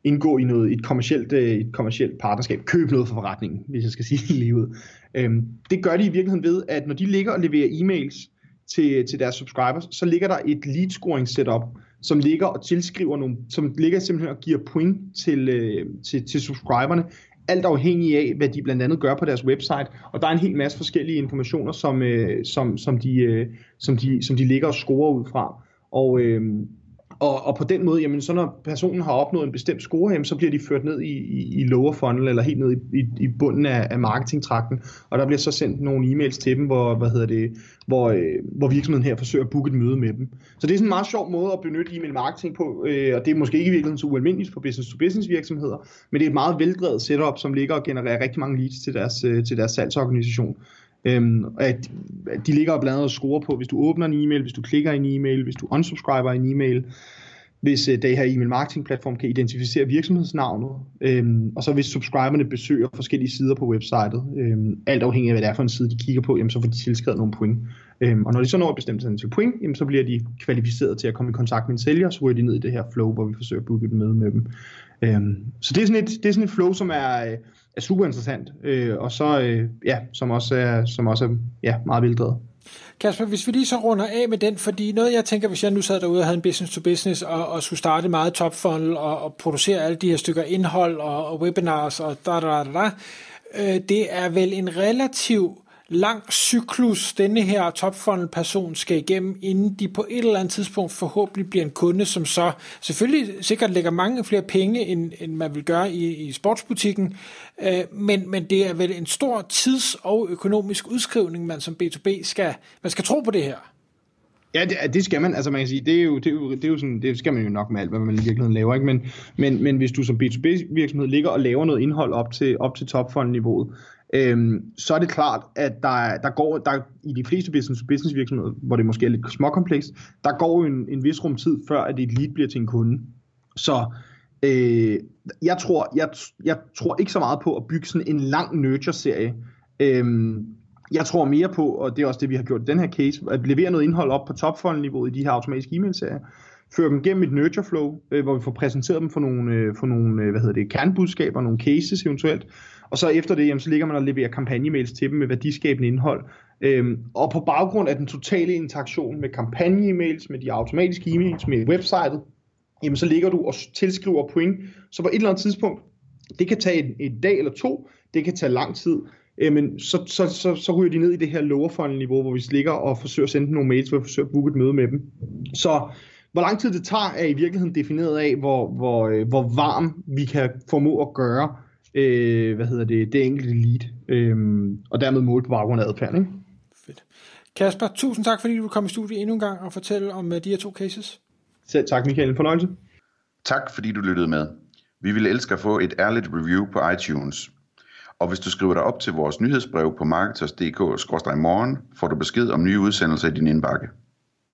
indgå 0.03 0.37
i 0.37 0.43
noget, 0.43 0.71
et, 0.73 0.83
kommercielt, 0.83 1.33
øh, 1.33 1.49
et 1.49 1.73
kommercielt 1.73 2.17
partnerskab, 2.19 2.65
købe 2.65 2.91
noget 2.91 3.07
for 3.07 3.15
forretningen, 3.15 3.59
hvis 3.67 3.83
jeg 3.83 3.91
skal 3.91 4.05
sige 4.05 4.19
det 4.27 4.35
lige 4.35 4.55
ud. 4.55 4.77
Øhm, 5.13 5.45
det 5.69 5.83
gør 5.83 5.97
de 5.97 6.03
i 6.03 6.09
virkeligheden 6.09 6.43
ved, 6.43 6.63
at 6.67 6.87
når 6.87 6.93
de 6.95 7.05
ligger 7.05 7.31
og 7.31 7.39
leverer 7.39 7.67
e-mails 7.67 8.29
til, 8.75 9.05
til 9.05 9.19
deres 9.19 9.35
subscribers, 9.35 9.87
så 9.91 10.05
ligger 10.05 10.27
der 10.27 10.37
et 10.45 10.65
lead 10.65 10.89
scoring 10.89 11.27
setup, 11.27 11.61
som 12.01 12.19
ligger 12.19 12.45
og 12.45 12.65
tilskriver 12.65 13.17
nogle, 13.17 13.37
som 13.49 13.73
ligger 13.77 13.99
simpelthen 13.99 14.35
og 14.35 14.41
giver 14.41 14.59
point 14.65 14.97
til, 15.15 15.49
øh, 15.49 15.85
til, 16.03 16.25
til 16.25 16.41
subscriberne, 16.41 17.03
alt 17.47 17.65
afhængig 17.65 18.17
af, 18.17 18.33
hvad 18.37 18.49
de 18.49 18.61
blandt 18.61 18.83
andet 18.83 18.99
gør 18.99 19.15
på 19.15 19.25
deres 19.25 19.45
website. 19.45 19.87
Og 20.13 20.21
der 20.21 20.27
er 20.27 20.31
en 20.31 20.39
hel 20.39 20.55
masse 20.55 20.77
forskellige 20.77 21.17
informationer, 21.17 21.71
som, 21.71 22.01
øh, 22.01 22.45
som, 22.45 22.77
som, 22.77 22.97
de, 22.97 23.15
øh, 23.15 23.47
som, 23.77 23.97
de, 23.97 24.25
som 24.25 24.35
de 24.35 24.45
ligger 24.45 24.67
og 24.67 24.73
scorer 24.73 25.13
ud 25.13 25.25
fra. 25.31 25.63
Og, 25.91 26.19
øh, 26.21 26.41
og, 27.19 27.45
og 27.45 27.55
på 27.55 27.63
den 27.63 27.85
måde, 27.85 28.01
jamen, 28.01 28.21
så 28.21 28.33
når 28.33 28.61
personen 28.63 29.01
har 29.01 29.11
opnået 29.11 29.45
en 29.45 29.51
bestemt 29.51 29.81
score, 29.81 30.11
jamen, 30.11 30.25
så 30.25 30.35
bliver 30.35 30.51
de 30.51 30.59
ført 30.59 30.83
ned 30.83 31.01
i, 31.01 31.11
i, 31.11 31.61
i 31.61 31.63
lower 31.63 31.93
funnel, 31.93 32.27
eller 32.27 32.43
helt 32.43 32.59
ned 32.59 32.71
i, 32.71 32.97
i, 32.97 33.05
i 33.19 33.27
bunden 33.39 33.65
af, 33.65 33.87
af 33.91 33.99
marketingtrakten, 33.99 34.81
og 35.09 35.19
der 35.19 35.25
bliver 35.25 35.39
så 35.39 35.51
sendt 35.51 35.81
nogle 35.81 36.07
e-mails 36.07 36.39
til 36.39 36.57
dem, 36.57 36.65
hvor, 36.65 36.95
hvad 36.95 37.09
hedder 37.09 37.25
det, 37.25 37.51
hvor, 37.87 38.09
øh, 38.09 38.19
hvor 38.57 38.67
virksomheden 38.67 39.03
her 39.05 39.15
forsøger 39.15 39.45
at 39.45 39.49
booke 39.51 39.69
et 39.69 39.75
møde 39.75 39.97
med 39.97 40.13
dem. 40.13 40.27
Så 40.59 40.67
det 40.67 40.73
er 40.73 40.77
sådan 40.77 40.85
en 40.85 40.89
meget 40.89 41.07
sjov 41.07 41.31
måde 41.31 41.53
at 41.53 41.61
benytte 41.61 41.95
e-mail 41.95 42.13
marketing 42.13 42.55
på, 42.55 42.85
øh, 42.87 43.15
og 43.15 43.25
det 43.25 43.31
er 43.31 43.35
måske 43.35 43.57
ikke 43.57 43.69
i 43.69 43.71
virkeligheden 43.71 43.97
så 43.97 44.07
ualmindeligt 44.07 44.53
for 44.53 44.59
business-to-business 44.59 45.29
virksomheder, 45.29 45.87
men 46.11 46.19
det 46.19 46.25
er 46.25 46.29
et 46.29 46.33
meget 46.33 46.59
veldrevet 46.59 47.01
setup, 47.01 47.37
som 47.37 47.53
ligger 47.53 47.75
og 47.75 47.83
genererer 47.83 48.23
rigtig 48.23 48.39
mange 48.39 48.57
leads 48.57 48.83
til 48.83 48.93
deres, 48.93 49.23
øh, 49.23 49.43
til 49.45 49.57
deres 49.57 49.71
salgsorganisation. 49.71 50.57
Øhm, 51.07 51.45
at 51.59 51.91
de 52.47 52.51
ligger 52.51 52.73
og 52.73 52.81
blandt 52.81 52.93
andet 52.93 53.03
og 53.03 53.11
scorer 53.11 53.39
på, 53.39 53.55
hvis 53.55 53.67
du 53.67 53.79
åbner 53.79 54.05
en 54.05 54.13
e-mail, 54.13 54.41
hvis 54.41 54.53
du 54.53 54.61
klikker 54.61 54.91
en 54.91 55.05
e-mail, 55.05 55.43
hvis 55.43 55.55
du 55.55 55.67
unsubscriber 55.71 56.31
en 56.31 56.51
e-mail, 56.51 56.85
hvis 57.61 57.87
øh, 57.87 58.01
det 58.01 58.17
her 58.17 58.23
e-mail 58.23 58.49
marketing 58.49 58.85
platform 58.85 59.15
kan 59.15 59.29
identificere 59.29 59.87
virksomhedsnavnet, 59.87 60.71
øhm, 61.01 61.51
og 61.55 61.63
så 61.63 61.73
hvis 61.73 61.85
subscriberne 61.85 62.45
besøger 62.45 62.87
forskellige 62.93 63.31
sider 63.31 63.55
på 63.55 63.67
websitet, 63.67 64.23
øhm, 64.37 64.79
alt 64.87 65.03
afhængig 65.03 65.29
af 65.29 65.33
hvad 65.33 65.41
det 65.41 65.49
er 65.49 65.53
for 65.53 65.63
en 65.63 65.69
side 65.69 65.89
de 65.89 65.97
kigger 65.97 66.21
på, 66.21 66.37
jamen, 66.37 66.49
så 66.49 66.61
får 66.61 66.67
de 66.67 66.83
tilskrevet 66.83 67.17
nogle 67.17 67.33
point. 67.33 67.57
Øhm, 68.01 68.25
og 68.25 68.33
når 68.33 68.39
de 68.39 68.45
så 68.45 68.57
når 68.57 68.69
et 68.69 68.75
bestemt 68.75 69.05
antal 69.05 69.29
point, 69.29 69.55
jamen, 69.61 69.75
så 69.75 69.85
bliver 69.85 70.03
de 70.03 70.25
kvalificeret 70.39 70.97
til 70.97 71.07
at 71.07 71.13
komme 71.13 71.29
i 71.29 71.33
kontakt 71.33 71.67
med 71.67 71.73
en 71.73 71.79
sælger, 71.79 72.09
så 72.09 72.19
ryger 72.21 72.35
de 72.35 72.41
ned 72.41 72.55
i 72.55 72.59
det 72.59 72.71
her 72.71 72.83
flow, 72.93 73.13
hvor 73.13 73.25
vi 73.25 73.33
forsøger 73.33 73.61
at 73.61 73.65
booke 73.65 73.85
et 73.85 73.91
møde 73.91 74.13
med 74.13 74.31
dem. 74.31 74.45
Øhm, 75.01 75.43
så 75.59 75.73
det 75.73 75.81
er, 75.81 75.87
sådan 75.87 76.03
et, 76.03 76.09
det 76.09 76.25
er 76.25 76.33
sådan 76.33 76.43
et 76.43 76.49
flow, 76.49 76.73
som 76.73 76.89
er, 76.89 77.31
øh, 77.31 77.37
er 77.77 77.81
super 77.81 78.05
interessant, 78.05 78.49
øh, 78.63 78.97
og 78.97 79.11
så, 79.11 79.39
øh, 79.39 79.69
ja, 79.85 79.99
som 80.13 80.31
også 80.31 80.55
er, 80.55 80.85
som 80.85 81.07
også 81.07 81.25
er 81.25 81.29
ja, 81.63 81.75
meget 81.85 82.03
vildt 82.03 82.21
Kasper, 82.99 83.25
hvis 83.25 83.47
vi 83.47 83.51
lige 83.51 83.65
så 83.65 83.75
runder 83.75 84.05
af 84.05 84.29
med 84.29 84.37
den, 84.37 84.57
fordi 84.57 84.91
noget 84.91 85.13
jeg 85.13 85.25
tænker, 85.25 85.47
hvis 85.47 85.63
jeg 85.63 85.71
nu 85.71 85.81
sad 85.81 85.99
derude 85.99 86.19
og 86.19 86.25
havde 86.25 86.35
en 86.35 86.41
business 86.41 86.73
to 86.73 86.81
business 86.81 87.21
og, 87.21 87.47
og 87.47 87.63
skulle 87.63 87.79
starte 87.79 88.09
meget 88.09 88.33
top 88.33 88.55
funnel 88.55 88.97
og, 88.97 89.21
og 89.21 89.35
producere 89.35 89.83
alle 89.83 89.95
de 89.95 90.09
her 90.09 90.17
stykker 90.17 90.43
indhold 90.43 90.97
og, 90.97 91.27
og 91.27 91.41
webinars 91.41 91.99
og 91.99 92.17
da 92.25 92.31
da 92.31 92.39
da 92.39 92.63
da, 92.63 92.91
øh, 93.55 93.81
det 93.89 94.07
er 94.09 94.29
vel 94.29 94.53
en 94.53 94.77
relativ 94.77 95.61
lang 95.89 96.33
cyklus, 96.33 97.13
denne 97.13 97.41
her 97.41 97.69
topfunnel 97.69 98.27
person 98.27 98.75
skal 98.75 98.97
igennem, 98.97 99.39
inden 99.41 99.73
de 99.73 99.87
på 99.87 100.05
et 100.09 100.17
eller 100.17 100.39
andet 100.39 100.53
tidspunkt 100.53 100.91
forhåbentlig 100.91 101.49
bliver 101.49 101.65
en 101.65 101.71
kunde, 101.71 102.05
som 102.05 102.25
så 102.25 102.51
selvfølgelig 102.81 103.35
sikkert 103.41 103.71
lægger 103.71 103.91
mange 103.91 104.23
flere 104.23 104.41
penge, 104.41 104.85
end, 104.85 105.11
end 105.19 105.35
man 105.35 105.55
vil 105.55 105.63
gøre 105.63 105.91
i, 105.91 106.15
i 106.15 106.31
sportsbutikken, 106.31 107.17
øh, 107.63 107.83
men, 107.91 108.29
men 108.31 108.43
det 108.43 108.69
er 108.69 108.73
vel 108.73 108.91
en 108.91 109.05
stor 109.05 109.45
tids- 109.49 109.95
og 110.03 110.27
økonomisk 110.29 110.91
udskrivning, 110.91 111.45
man 111.45 111.61
som 111.61 111.75
B2B 111.83 112.23
skal, 112.23 112.53
man 112.83 112.91
skal 112.91 113.03
tro 113.03 113.19
på 113.19 113.31
det 113.31 113.43
her. 113.43 113.57
Ja, 114.53 114.65
det, 114.65 114.93
det 114.93 115.05
skal 115.05 115.21
man. 115.21 115.35
Altså 115.35 115.51
man 115.51 115.61
kan 115.61 115.67
sige, 115.67 115.81
det 115.81 115.99
er, 115.99 116.03
jo, 116.03 116.17
det, 116.17 116.27
er 116.27 116.31
jo, 116.31 116.51
det 116.51 116.63
er 116.63 116.67
jo 116.67 116.77
sådan, 116.77 117.01
det 117.01 117.17
skal 117.17 117.33
man 117.33 117.43
jo 117.43 117.49
nok 117.49 117.69
med 117.71 117.81
alt, 117.81 117.89
hvad 117.89 117.99
man 117.99 118.15
i 118.15 118.17
virkeligheden 118.17 118.53
laver. 118.53 118.73
Ikke? 118.73 118.85
Men, 118.85 119.01
men, 119.37 119.63
men 119.63 119.77
hvis 119.77 119.91
du 119.91 120.03
som 120.03 120.19
B2B 120.23 120.73
virksomhed 120.73 121.07
ligger 121.07 121.29
og 121.29 121.39
laver 121.39 121.65
noget 121.65 121.81
indhold 121.81 122.13
op 122.13 122.31
til, 122.31 122.57
op 122.59 122.75
til 122.75 122.87
topfondniveauet, 122.87 123.67
øhm, 124.13 124.61
så 124.77 124.95
er 124.95 124.99
det 124.99 125.09
klart, 125.09 125.43
at 125.55 125.73
der, 125.83 126.17
der 126.17 126.29
går 126.29 126.57
der, 126.57 126.81
i 127.03 127.13
de 127.13 127.25
fleste 127.25 127.51
business, 127.51 127.83
business 127.87 128.15
virksomheder, 128.15 128.51
hvor 128.61 128.75
det 128.75 128.85
måske 128.85 129.05
er 129.05 129.09
lidt 129.09 129.31
småkomplekst, 129.31 129.93
der 130.23 130.37
går 130.37 130.65
en, 130.65 130.89
en 130.89 131.03
vis 131.03 131.23
rum 131.23 131.35
tid, 131.35 131.57
før 131.67 131.81
at 131.81 131.99
et 131.99 132.19
lead 132.19 132.33
bliver 132.33 132.49
til 132.49 132.61
en 132.61 132.67
kunde. 132.67 133.01
Så 133.55 133.85
øh, 134.43 134.97
jeg, 135.41 135.57
tror, 135.57 135.91
jeg, 135.95 136.09
jeg 136.43 136.57
tror 136.77 136.95
ikke 136.99 137.11
så 137.11 137.19
meget 137.19 137.39
på 137.43 137.55
at 137.57 137.67
bygge 137.67 137.87
sådan 137.87 138.07
en 138.07 138.19
lang 138.19 138.61
nurture-serie. 138.61 139.35
Øhm, 139.79 140.45
jeg 140.91 141.05
tror 141.05 141.25
mere 141.25 141.49
på, 141.49 141.67
og 141.67 141.95
det 141.95 142.03
er 142.03 142.07
også 142.07 142.19
det, 142.19 142.29
vi 142.29 142.35
har 142.35 142.43
gjort 142.43 142.61
i 142.61 142.65
den 142.65 142.79
her 142.79 142.87
case, 142.87 143.21
at 143.31 143.47
levere 143.47 143.71
noget 143.71 143.83
indhold 143.83 144.11
op 144.11 144.25
på 144.25 144.33
topfondniveau 144.33 145.05
i 145.05 145.09
de 145.09 145.23
her 145.23 145.31
automatiske 145.31 145.75
e-mail-serier, 145.75 146.19
føre 146.75 146.89
dem 146.89 147.01
gennem 147.01 147.23
et 147.23 147.31
nurture 147.31 147.65
flow, 147.65 148.01
øh, 148.11 148.23
hvor 148.23 148.35
vi 148.35 148.41
får 148.41 148.51
præsenteret 148.51 149.01
dem 149.01 149.09
for 149.09 149.19
nogle, 149.19 149.53
øh, 149.53 149.75
for 149.79 149.87
nogle 149.87 150.23
øh, 150.23 150.31
hvad 150.31 150.41
hedder 150.41 150.53
det, 150.53 150.69
kernebudskaber, 150.69 151.41
nogle 151.41 151.59
cases 151.59 152.03
eventuelt, 152.03 152.47
og 152.89 152.97
så 152.97 153.09
efter 153.09 153.35
det, 153.35 153.47
jamen, 153.47 153.59
så 153.59 153.69
ligger 153.69 153.85
man 153.85 153.95
og 153.95 154.03
leverer 154.03 154.29
kampagnemails 154.29 154.91
til 154.91 155.09
dem 155.09 155.17
med 155.17 155.27
værdiskabende 155.27 155.87
indhold. 155.87 156.25
Øhm, 156.61 156.97
og 157.13 157.31
på 157.31 157.39
baggrund 157.39 157.89
af 157.89 157.95
den 157.95 158.07
totale 158.07 158.53
interaktion 158.53 159.21
med 159.21 159.29
kampagne-emails, 159.29 160.29
med 160.29 160.39
de 160.39 160.53
automatiske 160.53 161.09
e-mails, 161.09 161.47
med 161.47 161.67
websitet, 161.67 162.21
jamen 162.83 162.95
så 162.95 163.05
ligger 163.05 163.29
du 163.29 163.37
og 163.45 163.53
tilskriver 163.75 164.27
point. 164.33 164.57
Så 164.91 165.01
på 165.01 165.09
et 165.09 165.15
eller 165.15 165.29
andet 165.29 165.41
tidspunkt, 165.41 165.81
det 166.39 166.47
kan 166.47 166.59
tage 166.59 166.83
en, 166.83 166.95
en 166.99 167.21
dag 167.21 167.37
eller 167.37 167.51
to, 167.51 167.89
det 168.13 168.23
kan 168.23 168.35
tage 168.35 168.51
lang 168.51 168.75
tid, 168.75 168.97
øh, 169.37 169.53
men 169.53 169.79
så, 169.79 170.03
så, 170.05 170.27
så, 170.27 170.55
så 170.55 170.71
ryger 170.71 170.91
de 170.91 170.97
ned 170.97 171.11
i 171.11 171.15
det 171.15 171.29
her 171.29 171.41
lower 171.41 171.69
funnel 171.69 171.97
niveau, 171.97 172.21
hvor 172.21 172.33
vi 172.33 172.41
ligger 172.51 172.71
og 172.71 172.97
forsøger 172.97 173.25
at 173.25 173.29
sende 173.29 173.51
nogle 173.51 173.67
mails, 173.67 173.89
hvor 173.89 173.97
vi 173.97 174.03
forsøger 174.03 174.27
at 174.27 174.31
booke 174.31 174.49
et 174.49 174.55
møde 174.55 174.73
med 174.73 174.87
dem. 174.87 175.01
Så 175.53 175.89
hvor 176.37 176.41
lang 176.41 176.59
tid 176.59 176.71
det 176.71 176.83
tager, 176.85 177.11
er 177.17 177.25
i 177.25 177.33
virkeligheden 177.33 177.75
defineret 177.75 178.17
af, 178.17 178.35
hvor, 178.35 178.67
hvor, 178.71 179.07
øh, 179.07 179.27
hvor 179.27 179.51
varm 179.55 180.03
vi 180.07 180.25
kan 180.25 180.49
formå 180.69 181.01
at 181.01 181.13
gøre 181.13 181.55
øh, 181.95 182.55
hvad 182.55 182.65
hedder 182.65 182.85
det, 182.85 183.13
det 183.13 183.25
enkelte 183.25 183.53
lead, 183.53 183.79
øh, 184.07 184.37
og 184.89 185.01
dermed 185.01 185.21
måle 185.21 185.43
på 185.43 185.49
baggrund 185.49 185.81
af 185.81 185.85
adfærd. 185.85 186.15
Ikke? 186.15 186.27
Fedt. 186.85 187.03
Kasper, 187.55 187.87
tusind 187.95 188.25
tak, 188.25 188.41
fordi 188.41 188.57
du 188.57 188.67
kom 188.67 188.85
i 188.85 188.89
studiet 188.89 189.21
endnu 189.21 189.33
en 189.33 189.39
gang 189.39 189.59
og 189.59 189.73
fortælle 189.73 190.13
om 190.13 190.31
uh, 190.31 190.37
de 190.37 190.49
her 190.49 190.57
to 190.57 190.73
cases. 190.77 191.19
Selv 191.67 191.87
tak, 191.87 192.05
Michael. 192.05 192.29
En 192.29 192.35
fornøjelse. 192.35 192.67
Tak, 193.45 193.71
fordi 193.71 193.91
du 193.91 194.01
lyttede 194.01 194.27
med. 194.27 194.47
Vi 195.01 195.11
ville 195.11 195.29
elske 195.29 195.53
at 195.53 195.59
få 195.59 195.79
et 195.79 195.93
ærligt 195.99 196.29
review 196.33 196.65
på 196.73 196.79
iTunes. 196.89 197.51
Og 198.19 198.27
hvis 198.27 198.39
du 198.39 198.49
skriver 198.49 198.73
dig 198.73 198.83
op 198.83 198.99
til 198.99 199.13
vores 199.13 199.41
nyhedsbrev 199.41 199.95
på 199.97 200.03
marketers.dk-morgen, 200.03 201.77
får 201.99 202.07
du 202.07 202.15
besked 202.15 202.49
om 202.49 202.63
nye 202.63 202.79
udsendelser 202.79 203.27
i 203.27 203.31
din 203.31 203.47
indbakke. 203.47 203.87